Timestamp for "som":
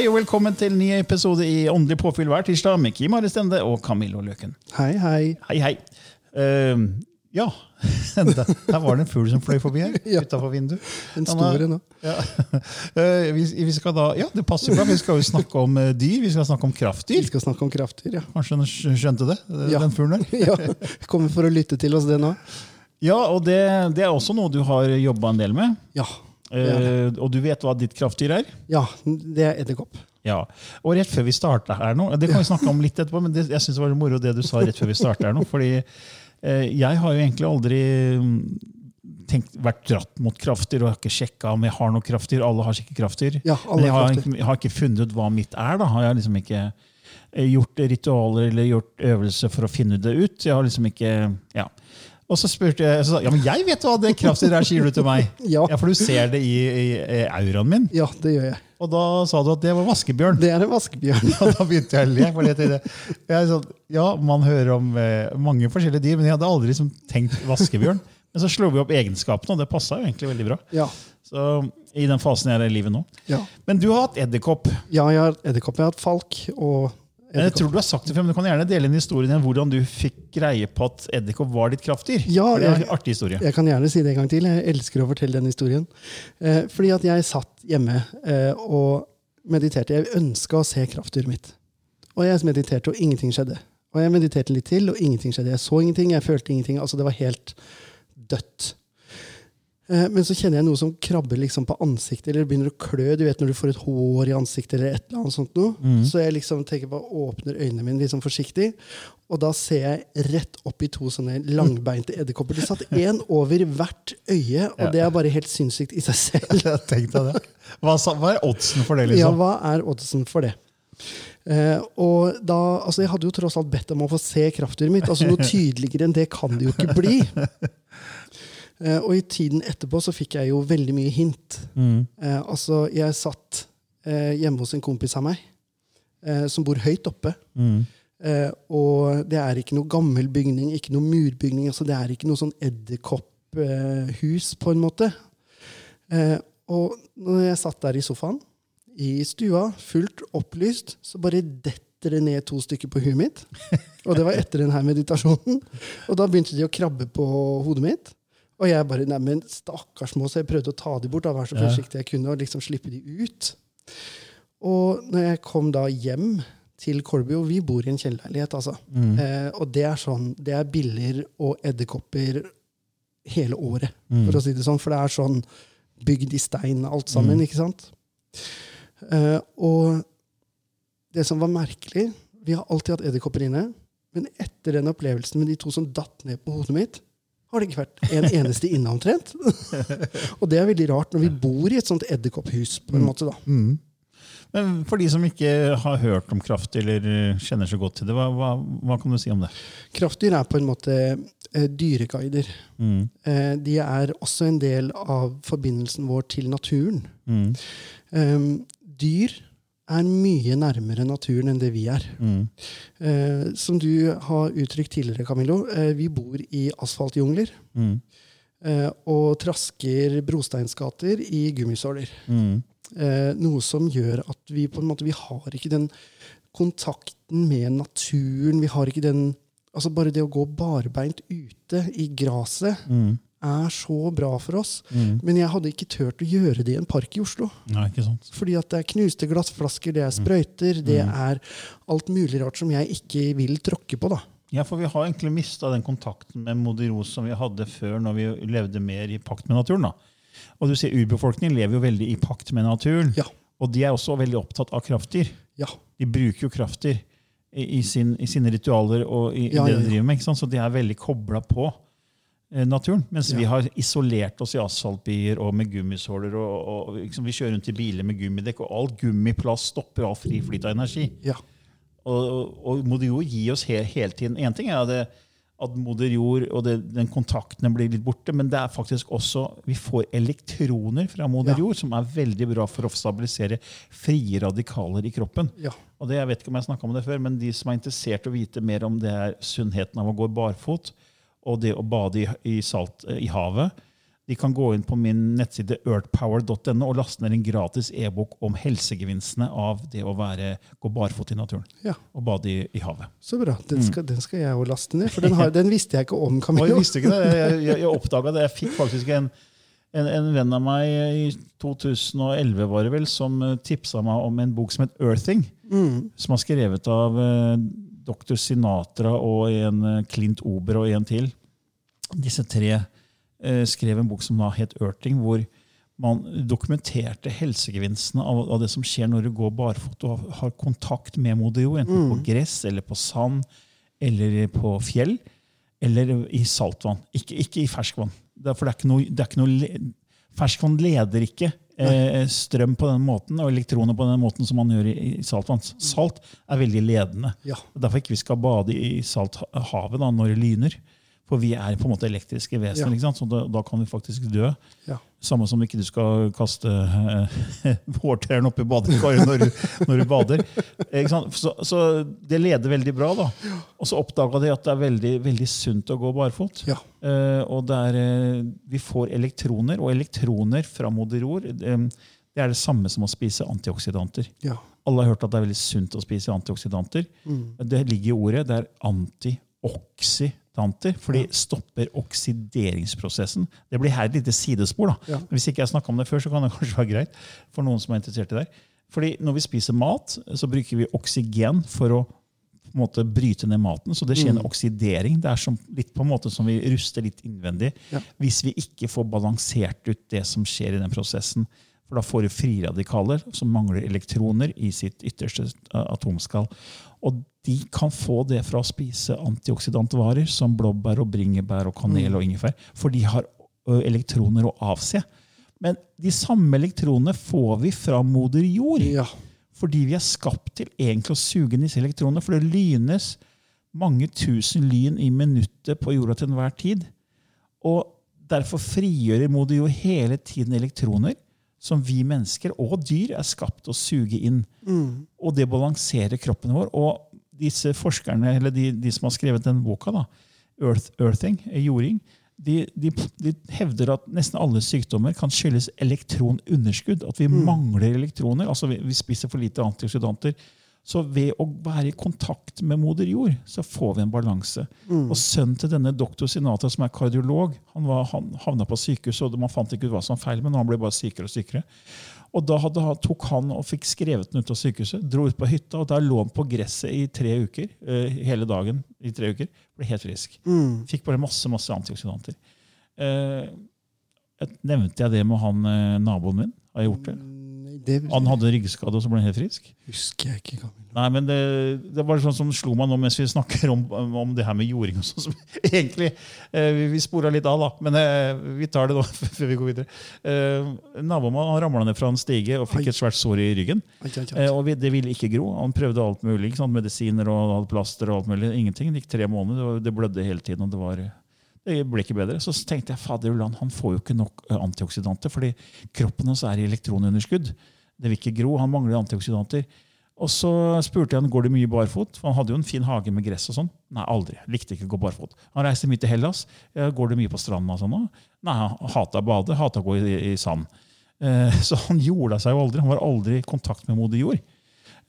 9.28-9.42, 100.78-100.92, 136.52-136.64, 181.26-181.40, 185.70-185.84, 195.10-195.22, 213.58-213.78, 223.62-223.86, 242.60-242.70, 247.14-247.26, 281.76-281.92, 287.52-287.70, 313.10-313.42, 314.76-314.86, 316.14-316.36, 324.26-324.40, 328.72-328.84, 344.48-344.60, 355.46-355.60, 372.90-373.02, 387.80-387.94, 395.42-395.56, 396.30-396.46, 400.28-400.44, 403.34-403.50, 410.28-410.52, 431.60-431.82, 438.94-439.08, 456.72-456.86, 460.02-460.16, 482.34-482.50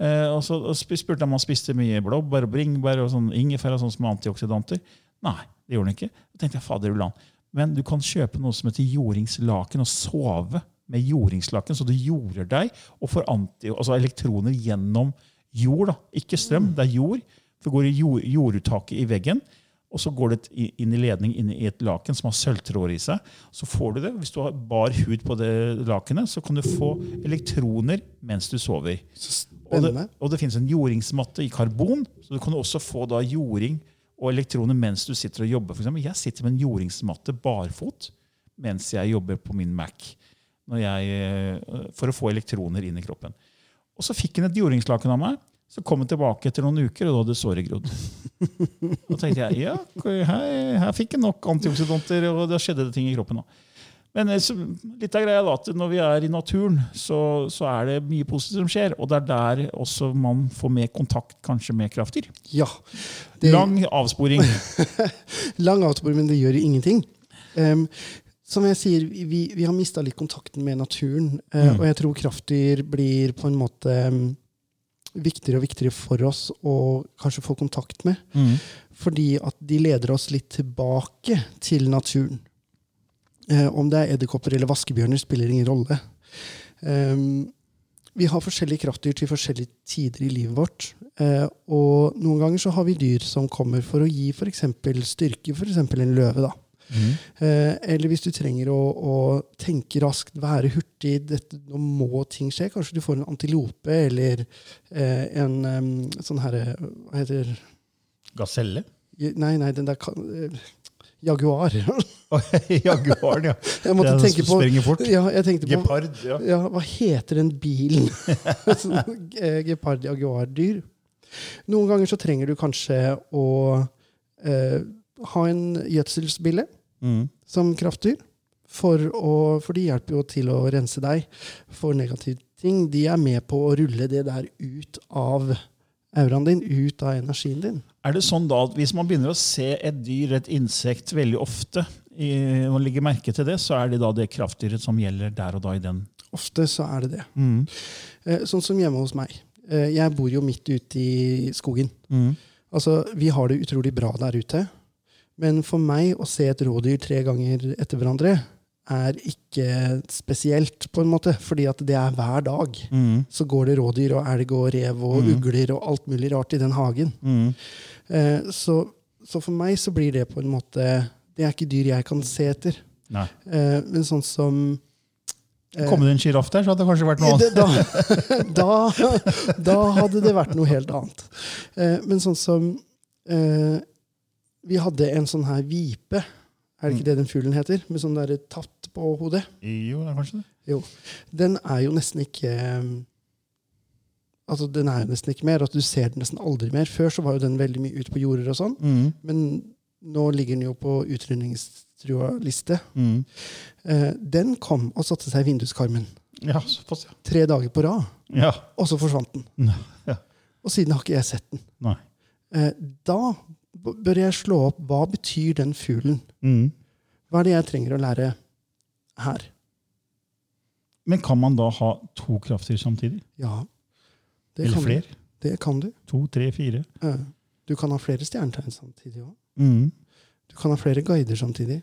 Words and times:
Eh, 0.02 0.28
og 0.32 0.42
så 0.46 0.58
spurte 0.74 1.20
jeg 1.20 1.28
om 1.28 1.36
han 1.36 1.44
spiste 1.44 1.76
mye 1.78 2.02
blåbær 2.04 2.48
og 2.48 2.54
bringebær 2.56 3.04
og 3.04 3.12
sånn 3.14 3.32
ingefær 3.38 3.76
og 3.76 3.84
sånn 3.84 3.94
som 3.94 4.08
er 4.08 4.16
antioksidanter. 4.16 4.82
Nei, 5.26 5.38
det 5.72 5.78
gjorde 5.78 5.88
den 5.88 5.96
ikke. 5.96 6.12
Da 6.12 6.42
tenkte 6.42 6.60
jeg, 6.60 6.66
fader 6.66 6.92
ulan. 6.92 7.14
Men 7.56 7.76
du 7.76 7.80
kan 7.88 8.04
kjøpe 8.04 8.40
noe 8.44 8.56
som 8.56 8.68
heter 8.68 8.84
jordingslaken, 8.84 9.84
og 9.84 9.88
sove 9.88 10.60
med 10.92 11.08
jordingslaken, 11.08 11.78
så 11.78 11.88
du 11.88 11.94
jorder 11.96 12.48
deg 12.52 12.72
og 13.00 13.14
får 13.14 13.24
anti, 13.32 13.72
altså 13.72 13.96
elektroner 13.96 14.52
gjennom 14.52 15.14
jord. 15.56 15.94
da. 15.94 15.96
Ikke 16.20 16.40
strøm, 16.40 16.74
det 16.76 16.90
er 16.90 16.98
jord. 16.98 17.24
For 17.62 17.70
det 17.70 17.76
går 17.78 17.88
i 17.88 17.96
jord, 17.96 18.28
jorduttaket 18.36 19.00
i 19.00 19.08
veggen. 19.08 19.40
Og 19.92 20.00
så 20.00 20.12
går 20.16 20.34
det 20.34 20.68
inn 20.80 20.94
i 20.96 21.00
ledning 21.00 21.34
inn 21.40 21.52
i 21.52 21.68
et 21.68 21.82
laken 21.84 22.16
som 22.16 22.30
har 22.30 22.36
sølvtråder 22.36 22.96
i 22.96 23.00
seg. 23.04 23.32
Så 23.56 23.68
får 23.68 23.96
du 23.96 24.02
det. 24.06 24.14
Hvis 24.20 24.32
du 24.36 24.42
har 24.44 24.52
bar 24.56 24.92
hud 24.96 25.24
på 25.28 25.36
det 25.40 25.54
lakenet, 25.88 26.32
så 26.32 26.44
kan 26.44 26.60
du 26.60 26.64
få 26.64 26.94
elektroner 27.24 28.04
mens 28.24 28.48
du 28.52 28.58
sover. 28.60 29.00
Og 29.72 29.84
det, 29.84 30.08
og 30.20 30.32
det 30.32 30.40
finnes 30.40 30.58
en 30.60 30.68
jordingsmatte 30.68 31.44
i 31.44 31.52
karbon, 31.52 32.06
så 32.24 32.36
du 32.36 32.44
kan 32.44 32.56
også 32.56 32.80
få 32.84 33.06
da 33.08 33.22
jording 33.24 33.80
og 34.22 34.30
elektroner 34.30 34.78
mens 34.78 35.04
du 35.08 35.16
sitter 35.18 35.48
og 35.48 35.56
jobber. 35.56 35.76
For 35.76 35.84
eksempel, 35.84 36.06
jeg 36.06 36.20
sitter 36.20 36.46
med 36.46 36.54
en 36.54 36.64
jordingsmatte 36.64 37.34
barfot 37.42 38.12
mens 38.62 38.92
jeg 38.94 39.10
jobber 39.16 39.40
på 39.42 39.56
min 39.58 39.72
Mac 39.74 40.12
jeg, 40.78 41.08
eh, 41.10 41.88
for 41.98 42.12
å 42.12 42.16
få 42.16 42.30
elektroner 42.30 42.86
inn 42.88 43.00
i 43.00 43.04
kroppen. 43.04 43.34
Og 43.98 44.06
så 44.06 44.16
fikk 44.16 44.40
han 44.40 44.48
et 44.48 44.60
jordingslaken 44.62 45.12
av 45.12 45.20
meg. 45.20 45.40
Så 45.72 45.82
kom 45.88 46.04
han 46.04 46.10
tilbake 46.12 46.50
etter 46.50 46.66
noen 46.66 46.84
uker, 46.90 47.08
og 47.08 47.14
da 47.14 47.20
hadde 47.24 47.36
såret 47.40 47.68
grodd. 47.68 47.88
Da 49.08 49.18
tenkte 49.20 49.46
jeg 49.46 49.62
ja, 49.62 49.76
her, 50.04 50.46
her 50.82 50.96
fikk 50.96 51.16
jeg 51.16 51.22
nok 51.24 51.46
antioksidanter, 51.54 52.26
og 52.32 52.42
da 52.52 52.58
skjedde 52.60 52.88
det 52.88 52.96
ting 52.96 53.08
i 53.08 53.14
kroppen. 53.16 53.40
da. 53.40 53.71
Men 54.18 54.32
eh, 54.34 54.48
litt 55.00 55.16
av 55.16 55.24
greia 55.24 55.40
er 55.40 55.46
da 55.48 55.54
at 55.56 55.70
når 55.78 55.92
vi 55.94 56.00
er 56.04 56.26
i 56.28 56.32
naturen, 56.32 56.82
så, 56.98 57.20
så 57.52 57.68
er 57.72 57.88
det 57.88 58.00
mye 58.10 58.28
positivt 58.28 58.60
som 58.60 58.72
skjer. 58.72 58.96
Og 59.00 59.08
det 59.12 59.22
er 59.22 59.30
der 59.30 59.62
også 59.72 60.12
man 60.18 60.48
får 60.52 60.74
mer 60.82 60.92
kontakt 60.92 61.38
kanskje 61.48 61.76
med 61.78 61.94
krafter. 61.94 62.28
Ja. 62.52 62.68
Det, 63.40 63.54
Lang 63.54 63.78
avsporing. 63.88 64.44
lang 65.68 65.88
avsporing, 65.88 66.20
men 66.20 66.30
det 66.32 66.42
gjør 66.42 66.60
ingenting. 66.60 67.06
Um, 67.56 67.88
som 68.52 68.68
jeg 68.68 68.80
sier, 68.80 69.08
vi, 69.08 69.46
vi 69.56 69.64
har 69.64 69.76
mista 69.76 70.04
litt 70.04 70.20
kontakten 70.20 70.66
med 70.68 70.82
naturen. 70.84 71.38
Uh, 71.56 71.72
Mm. 71.72 71.80
Og 71.80 71.88
jeg 71.88 72.00
tror 72.02 72.20
kraftdyr 72.20 72.84
blir 72.84 73.32
på 73.38 73.48
en 73.48 73.56
måte 73.60 73.96
um, 74.12 74.22
viktigere 75.16 75.60
og 75.60 75.66
viktigere 75.66 75.96
for 75.96 76.22
oss 76.28 76.50
å 76.68 76.76
kanskje 77.20 77.44
få 77.48 77.56
kontakt 77.60 78.04
med. 78.08 78.20
Mm. 78.36 78.56
Fordi 79.02 79.28
at 79.40 79.56
de 79.60 79.80
leder 79.88 80.12
oss 80.14 80.30
litt 80.36 80.50
tilbake 80.60 81.40
til 81.64 81.88
naturen. 81.92 82.42
Eh, 83.52 83.68
om 83.68 83.90
det 83.92 84.00
er 84.00 84.14
edderkopper 84.16 84.56
eller 84.56 84.70
vaskebjørner, 84.70 85.20
spiller 85.20 85.52
ingen 85.52 85.68
rolle. 85.68 85.98
Em, 86.88 87.50
vi 88.18 88.28
har 88.28 88.44
forskjellige 88.44 88.86
kraftdyr 88.86 89.16
til 89.18 89.30
forskjellige 89.30 89.72
tider 89.88 90.26
i 90.28 90.32
livet 90.32 90.56
vårt. 90.56 90.92
Eh, 91.20 91.48
og 91.72 92.18
noen 92.20 92.42
ganger 92.42 92.64
så 92.64 92.74
har 92.76 92.88
vi 92.88 92.98
dyr 93.00 93.24
som 93.26 93.50
kommer 93.52 93.84
for 93.86 94.04
å 94.04 94.10
gi 94.10 94.30
f.eks. 94.32 94.66
styrke, 95.10 95.56
f.eks. 95.56 95.80
en 95.82 96.16
løve. 96.18 96.48
da. 96.48 96.52
Mm. 96.92 97.12
Eller 97.88 98.12
hvis 98.12 98.26
du 98.26 98.34
trenger 98.36 98.68
å, 98.68 98.78
å 98.92 99.14
tenke 99.56 100.02
raskt, 100.04 100.36
være 100.44 100.74
hurtig, 100.74 101.22
dette, 101.30 101.60
nå 101.72 101.80
må 101.80 102.26
ting 102.28 102.50
skje. 102.52 102.68
Kanskje 102.74 102.98
du 102.98 103.04
får 103.04 103.22
en 103.22 103.30
antilope 103.32 103.96
eller 104.10 104.44
eh, 104.44 105.30
en 105.40 105.62
um, 105.64 105.94
sånn 106.20 106.42
herre 106.44 106.76
Hva 106.76 107.22
heter 107.22 107.54
Gaselle? 108.36 108.84
Nei, 109.40 109.56
nei, 109.62 109.72
den 109.76 109.88
der 109.88 110.00
Jaguar. 111.24 111.76
Jaguaren, 112.88 113.50
ja. 113.52 113.54
Jeg 113.86 113.98
måtte 113.98 114.14
Det 114.14 114.18
er 114.18 114.24
tenke 114.26 114.46
som 114.46 114.50
på 114.54 114.60
springer 114.62 114.86
fort. 114.86 115.04
Ja, 115.10 115.24
jeg 115.36 115.46
tenkte 115.48 115.68
på 115.68 115.74
Gepard. 115.76 116.10
Ja. 116.26 116.38
ja, 116.48 116.60
Hva 116.72 116.84
heter 116.86 117.42
den 117.42 117.52
bilen? 117.62 118.08
Sånn, 118.82 118.98
eh, 119.40 119.62
Gepard 119.68 120.06
jaguar-dyr. 120.08 120.82
Noen 121.72 121.88
ganger 121.92 122.10
så 122.12 122.20
trenger 122.20 122.50
du 122.52 122.58
kanskje 122.60 122.98
å 123.36 123.46
eh, 124.44 124.80
ha 125.36 125.48
en 125.52 125.64
gjødselsbille 125.88 126.68
Mm. 127.02 127.24
som 127.50 127.72
kraftdyr. 127.74 128.20
For, 128.70 129.02
å, 129.18 129.32
for 129.66 129.74
de 129.74 129.88
hjelper 129.88 130.14
jo 130.14 130.22
til 130.30 130.52
å 130.54 130.60
rense 130.72 131.02
deg 131.02 131.24
for 131.74 131.98
negative 131.98 132.38
ting. 132.62 132.84
De 132.94 133.08
er 133.10 133.18
med 133.18 133.42
på 133.50 133.58
å 133.68 133.72
rulle 133.80 134.06
det 134.08 134.22
der 134.28 134.46
ut 134.62 135.00
av 135.10 135.50
auraen 136.14 136.46
din, 136.46 136.62
ut 136.62 137.02
av 137.02 137.18
energien 137.18 137.58
din. 137.64 137.80
Er 138.06 138.14
det 138.14 138.22
sånn 138.28 138.46
da 138.52 138.62
at 138.68 138.78
hvis 138.78 138.94
man 138.94 139.10
begynner 139.10 139.34
å 139.34 139.40
se 139.42 139.74
et 139.82 139.98
dyr, 140.06 140.38
et 140.38 140.48
insekt, 140.54 141.12
veldig 141.18 141.42
ofte, 141.42 141.84
i, 142.18 142.66
og 142.68 142.82
legger 142.84 143.02
merke 143.06 143.34
til 143.34 143.46
det, 143.48 143.60
så 143.62 143.78
er 143.80 143.90
det 143.94 144.00
da 144.02 144.12
det 144.12 144.30
kraftdyret 144.34 144.82
som 144.84 144.98
gjelder 145.00 145.32
der 145.36 145.56
og 145.56 145.62
da 145.64 145.76
i 145.78 145.80
den? 145.84 146.04
Ofte 146.36 146.66
så 146.68 146.86
er 146.88 147.02
det 147.06 147.12
det. 147.18 147.24
Mm. 147.36 147.68
Eh, 148.26 148.44
sånn 148.48 148.62
som 148.64 148.78
hjemme 148.80 149.00
hos 149.02 149.14
meg. 149.18 149.32
Eh, 149.70 149.90
jeg 149.96 150.16
bor 150.16 150.30
jo 150.32 150.42
midt 150.44 150.68
ute 150.70 151.00
i 151.00 151.52
skogen. 151.56 151.90
Mm. 152.12 152.34
Altså, 152.72 153.02
Vi 153.16 153.28
har 153.30 153.48
det 153.52 153.62
utrolig 153.66 153.94
bra 153.94 154.12
der 154.20 154.38
ute. 154.40 154.66
Men 155.42 155.62
for 155.64 155.80
meg 155.80 156.16
å 156.22 156.28
se 156.28 156.48
et 156.52 156.62
rådyr 156.62 157.00
tre 157.02 157.24
ganger 157.24 157.72
etter 157.80 157.98
hverandre 157.98 158.36
er 158.92 159.14
ikke 159.26 160.02
spesielt, 160.12 160.88
på 160.92 161.02
en 161.02 161.10
måte. 161.12 161.34
Fordi 161.40 161.68
at 161.70 161.78
det 161.88 161.96
er 161.96 162.12
hver 162.16 162.44
dag. 162.44 162.78
Mm. 162.92 163.26
Så 163.32 163.46
går 163.48 163.66
det 163.72 163.78
rådyr 163.80 164.16
og 164.20 164.28
elg 164.28 164.52
og 164.52 164.70
rev 164.76 165.04
og 165.04 165.24
Mm. 165.24 165.36
ugler 165.36 165.72
og 165.76 165.84
alt 165.88 166.08
mulig 166.08 166.32
rart 166.32 166.54
i 166.54 166.58
den 166.60 166.72
hagen. 166.72 167.14
Mm. 167.24 167.54
Eh, 168.10 168.42
så, 168.52 168.86
så 169.26 169.42
for 169.42 169.52
meg 169.52 169.78
så 169.78 169.92
blir 169.94 170.12
det 170.12 170.28
på 170.30 170.40
en 170.42 170.52
måte 170.52 171.10
Det 171.38 171.46
er 171.48 171.54
ikke 171.56 171.70
dyr 171.72 171.92
jeg 171.94 172.08
kan 172.08 172.24
se 172.28 172.48
etter. 172.52 172.78
Nei. 173.12 173.28
Eh, 173.52 173.80
men 173.92 174.06
sånn 174.08 174.24
som 174.24 174.58
eh, 175.76 175.88
Kom 175.90 176.04
det 176.04 176.14
en 176.14 176.20
sjiraff 176.22 176.52
der, 176.54 176.64
så 176.64 176.72
hadde 176.74 176.84
det 176.84 176.90
kanskje 176.92 177.08
vært 177.10 177.24
noe 177.24 177.36
annet. 177.38 178.54
da, 178.56 178.68
da, 178.96 179.56
da 179.72 179.78
hadde 180.00 180.22
det 180.24 180.36
vært 180.38 180.56
noe 180.60 180.70
helt 180.70 180.92
annet. 180.96 181.26
Eh, 181.76 181.98
men 182.08 182.22
sånn 182.24 182.38
som 182.40 182.70
eh, 183.28 183.78
Vi 184.68 184.80
hadde 184.80 185.12
en 185.18 185.28
sånn 185.28 185.48
her 185.50 185.64
vipe. 185.68 186.24
Er 186.82 186.90
det 186.90 186.98
ikke 186.98 187.10
det 187.12 187.18
den 187.20 187.30
fuglen 187.30 187.54
heter? 187.54 187.84
Med 187.92 188.02
sånn 188.02 188.16
der 188.18 188.36
tatt 188.50 188.90
på 188.96 189.14
hodet. 189.20 189.44
Jo, 189.62 190.02
det 190.06 190.12
er 190.12 190.18
kanskje 190.18 190.40
det. 190.42 190.48
Jo. 190.72 190.80
Den 191.36 191.56
er 191.64 191.80
jo 191.86 191.96
nesten 191.96 192.24
ikke 192.26 192.52
eh, 192.52 192.92
Altså, 194.52 194.66
den 194.68 194.90
er 194.92 195.06
jo 195.06 195.12
nesten 195.14 195.32
ikke 195.32 195.46
mer. 195.48 195.64
At 195.64 195.72
du 195.72 195.80
ser 195.86 196.10
den 196.12 196.20
nesten 196.20 196.40
aldri 196.42 196.68
mer. 196.74 196.90
Før 196.92 197.12
så 197.14 197.24
var 197.24 197.38
jo 197.38 197.44
den 197.46 197.54
veldig 197.60 197.84
mye 197.86 198.02
ute 198.02 198.12
på 198.12 198.20
jorder 198.20 198.50
og 198.52 198.58
sånn. 198.58 198.74
Mm. 198.84 199.06
Men 199.24 199.38
nå 200.02 200.32
ligger 200.34 200.56
den 200.56 200.66
jo 200.66 200.74
på 200.78 201.02
utrydningstrua 201.06 202.32
liste. 202.42 202.80
Mm. 202.98 203.24
Eh, 203.86 204.10
den 204.18 204.56
kom 204.62 204.90
og 204.96 205.06
satte 205.06 205.30
seg 205.30 205.46
i 205.46 205.52
vinduskarmen. 205.52 206.08
Ja, 206.42 206.62
såpass, 206.66 207.06
ja. 207.06 207.14
Tre 207.28 207.46
dager 207.46 207.70
på 207.70 207.84
rad. 207.86 208.06
ja. 208.34 208.52
Og 208.78 208.88
så 208.90 208.98
forsvant 208.98 209.34
den. 209.36 209.46
Ja. 210.08 210.18
Og 210.66 210.74
siden 210.74 210.94
har 210.94 211.02
ikke 211.04 211.18
jeg 211.18 211.26
sett 211.26 211.46
den. 211.54 211.62
Nei. 211.86 211.96
Eh, 212.54 212.72
da 213.08 213.34
bør 213.82 214.18
jeg 214.20 214.36
slå 214.36 214.58
opp 214.68 214.82
hva 214.90 215.06
betyr 215.10 215.56
den 215.62 215.74
fuglen. 215.78 216.20
Mm. 216.42 216.72
Hva 217.32 217.42
er 217.42 217.48
det 217.48 217.54
jeg 217.56 217.68
trenger 217.70 217.96
å 217.96 218.02
lære 218.02 218.32
her? 219.26 219.46
Men 221.10 221.22
kan 221.24 221.40
man 221.42 221.56
da 221.58 221.70
ha 221.74 221.92
to 222.18 222.38
krafter 222.44 222.78
samtidig? 222.78 223.22
Ja, 223.42 223.64
det 224.58 224.68
Eller 224.68 224.84
flere? 224.84 225.18
Det 225.42 225.56
kan 225.62 225.80
du. 225.82 225.90
To, 226.12 226.26
tre, 226.30 226.52
fire? 226.54 226.84
Eh, 227.02 227.22
du 227.66 227.74
kan 227.80 227.94
ha 227.94 227.98
flere 228.02 228.26
stjernetegn 228.28 228.74
samtidig 228.74 229.24
òg. 229.24 229.34
Mm. 229.60 229.90
Du 230.52 230.56
kan 230.60 230.74
ha 230.74 230.78
flere 230.80 231.04
guider 231.06 231.40
samtidig. 231.40 231.82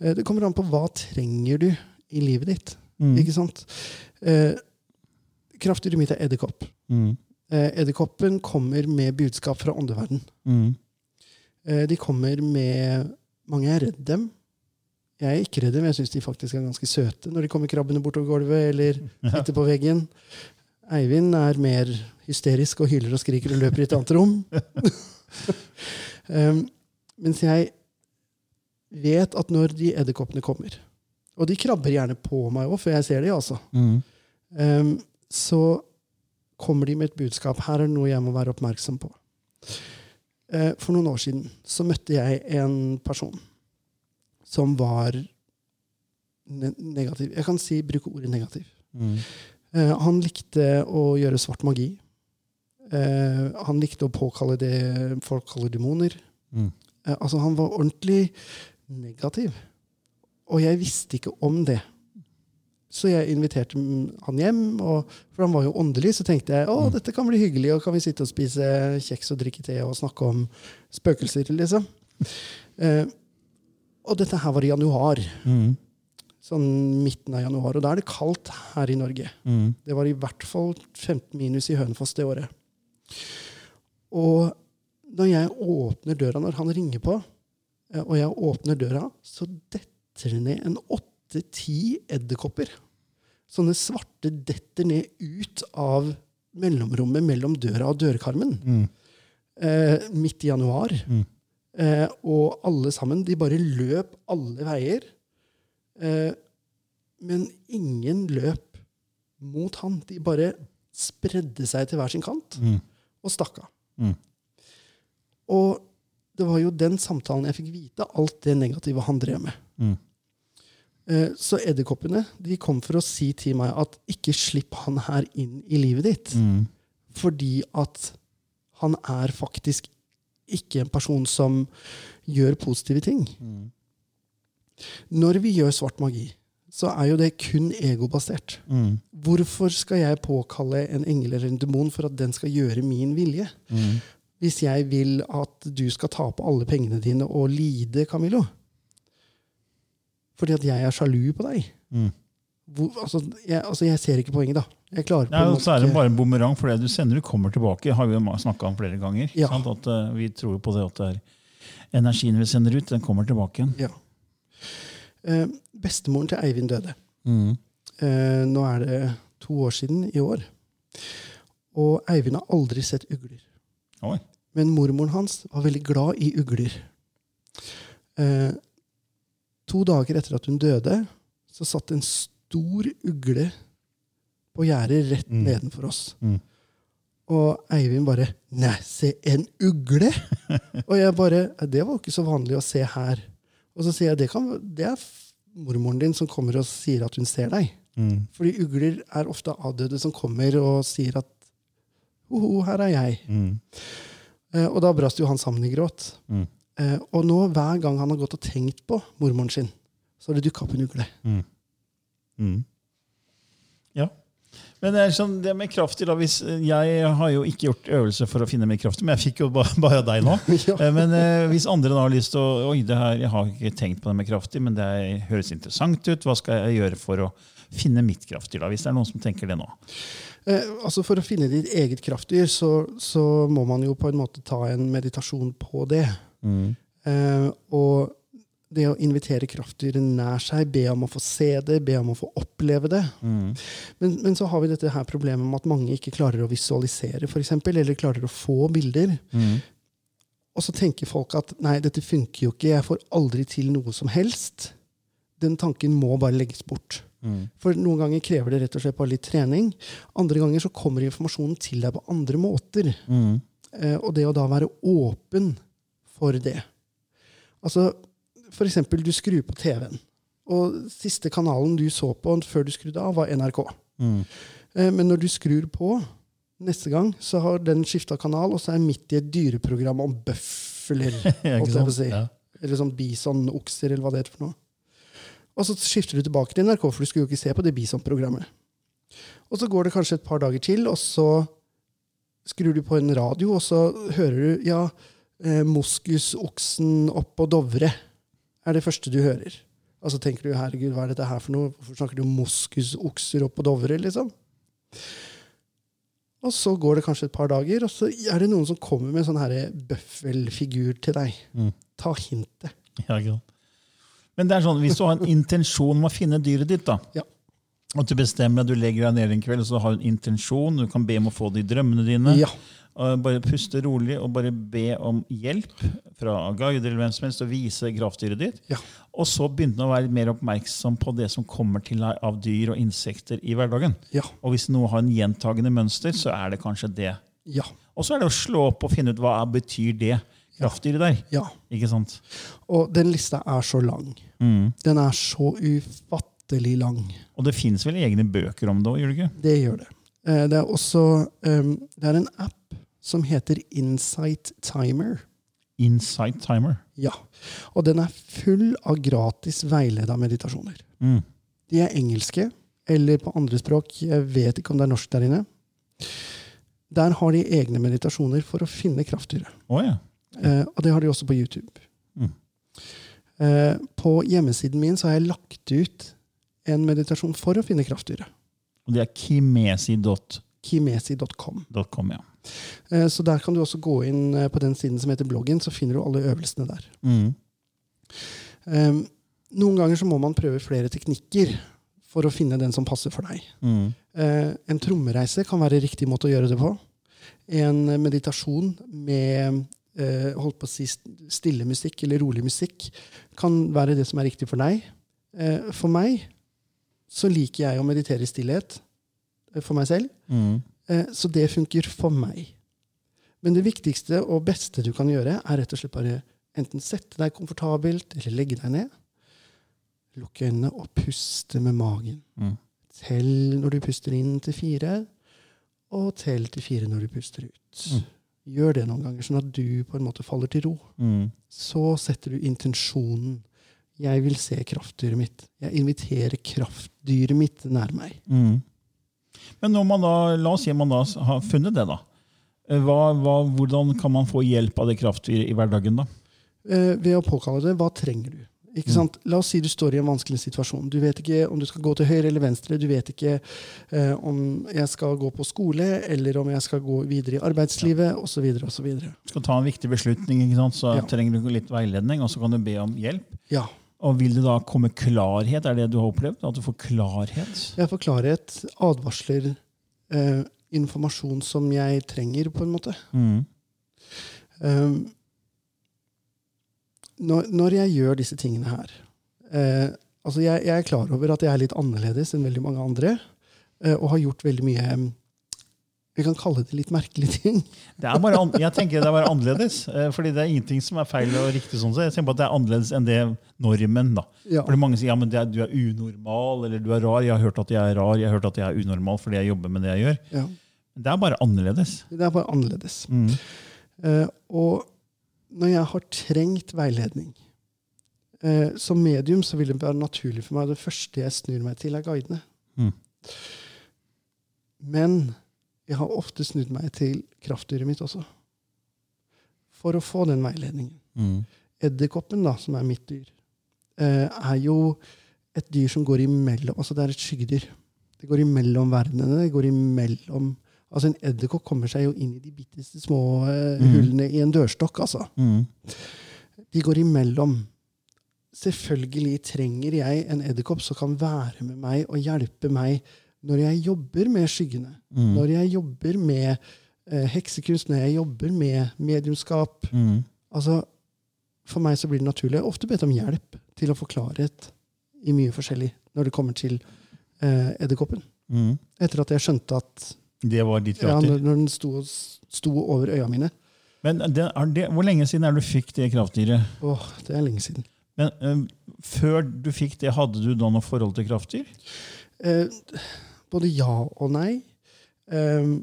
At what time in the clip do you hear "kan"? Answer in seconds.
47.46-47.60, 67.12-67.26, 67.84-67.92, 194.30-194.58, 320.86-321.04, 383.44-383.54, 395.48-395.60, 403.38-403.56, 414.92-415.08, 443.98-444.12, 462.40-462.54, 486.26-486.34, 540.98-541.14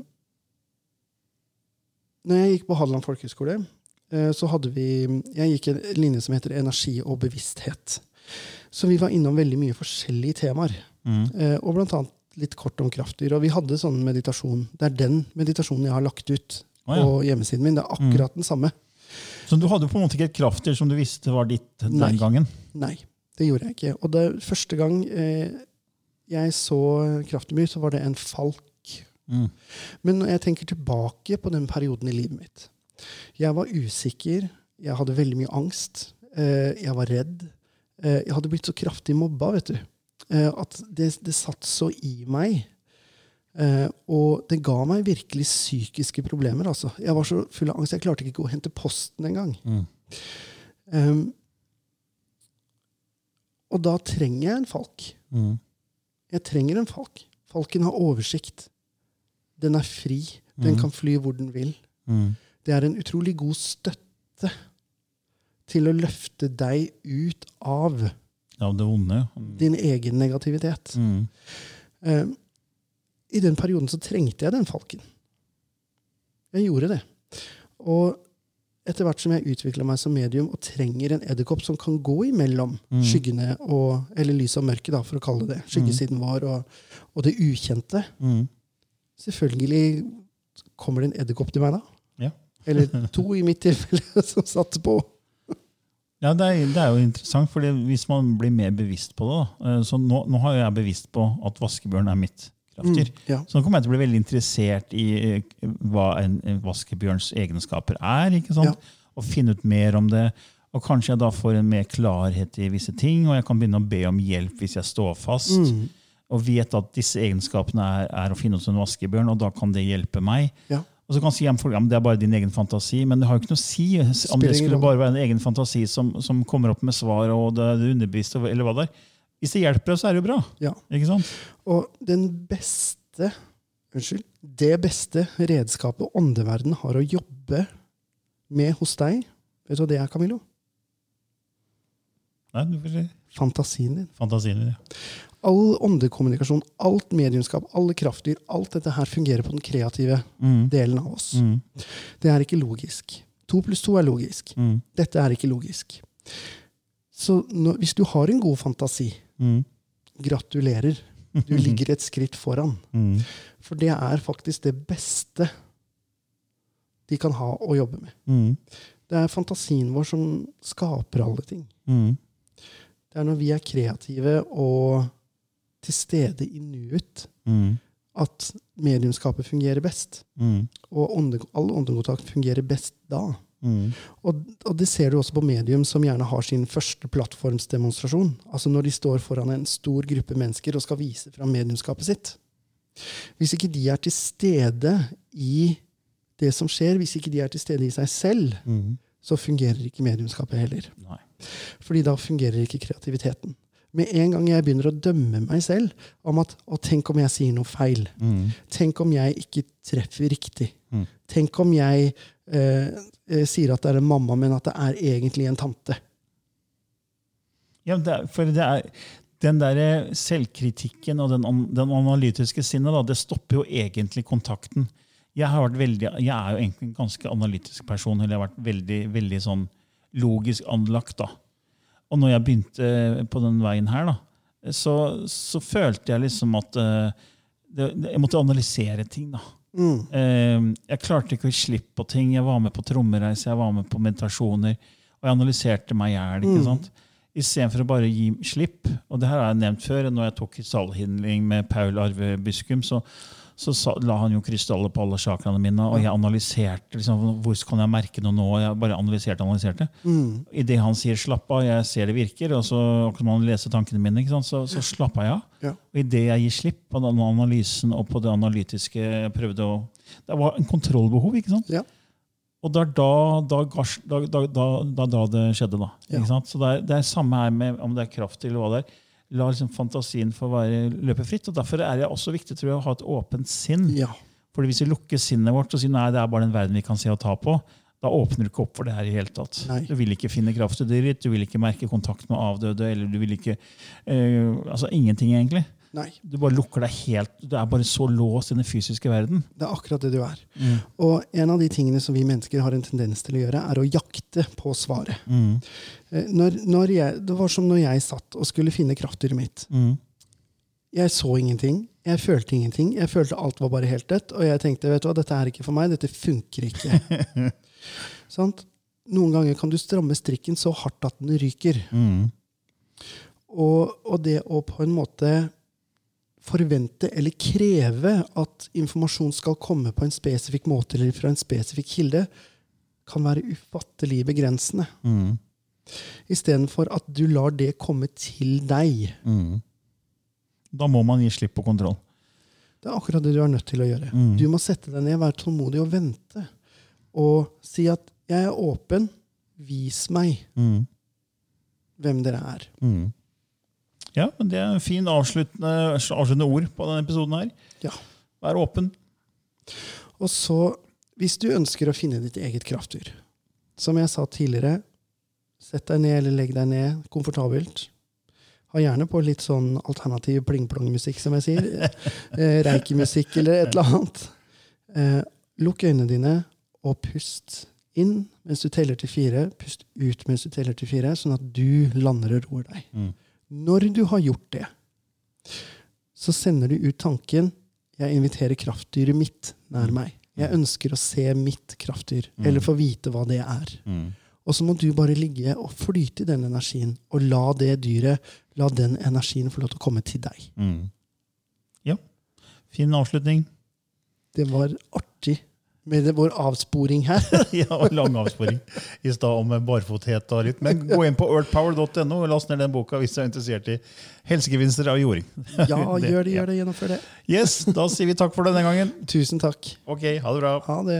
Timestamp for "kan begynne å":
113.48-113.88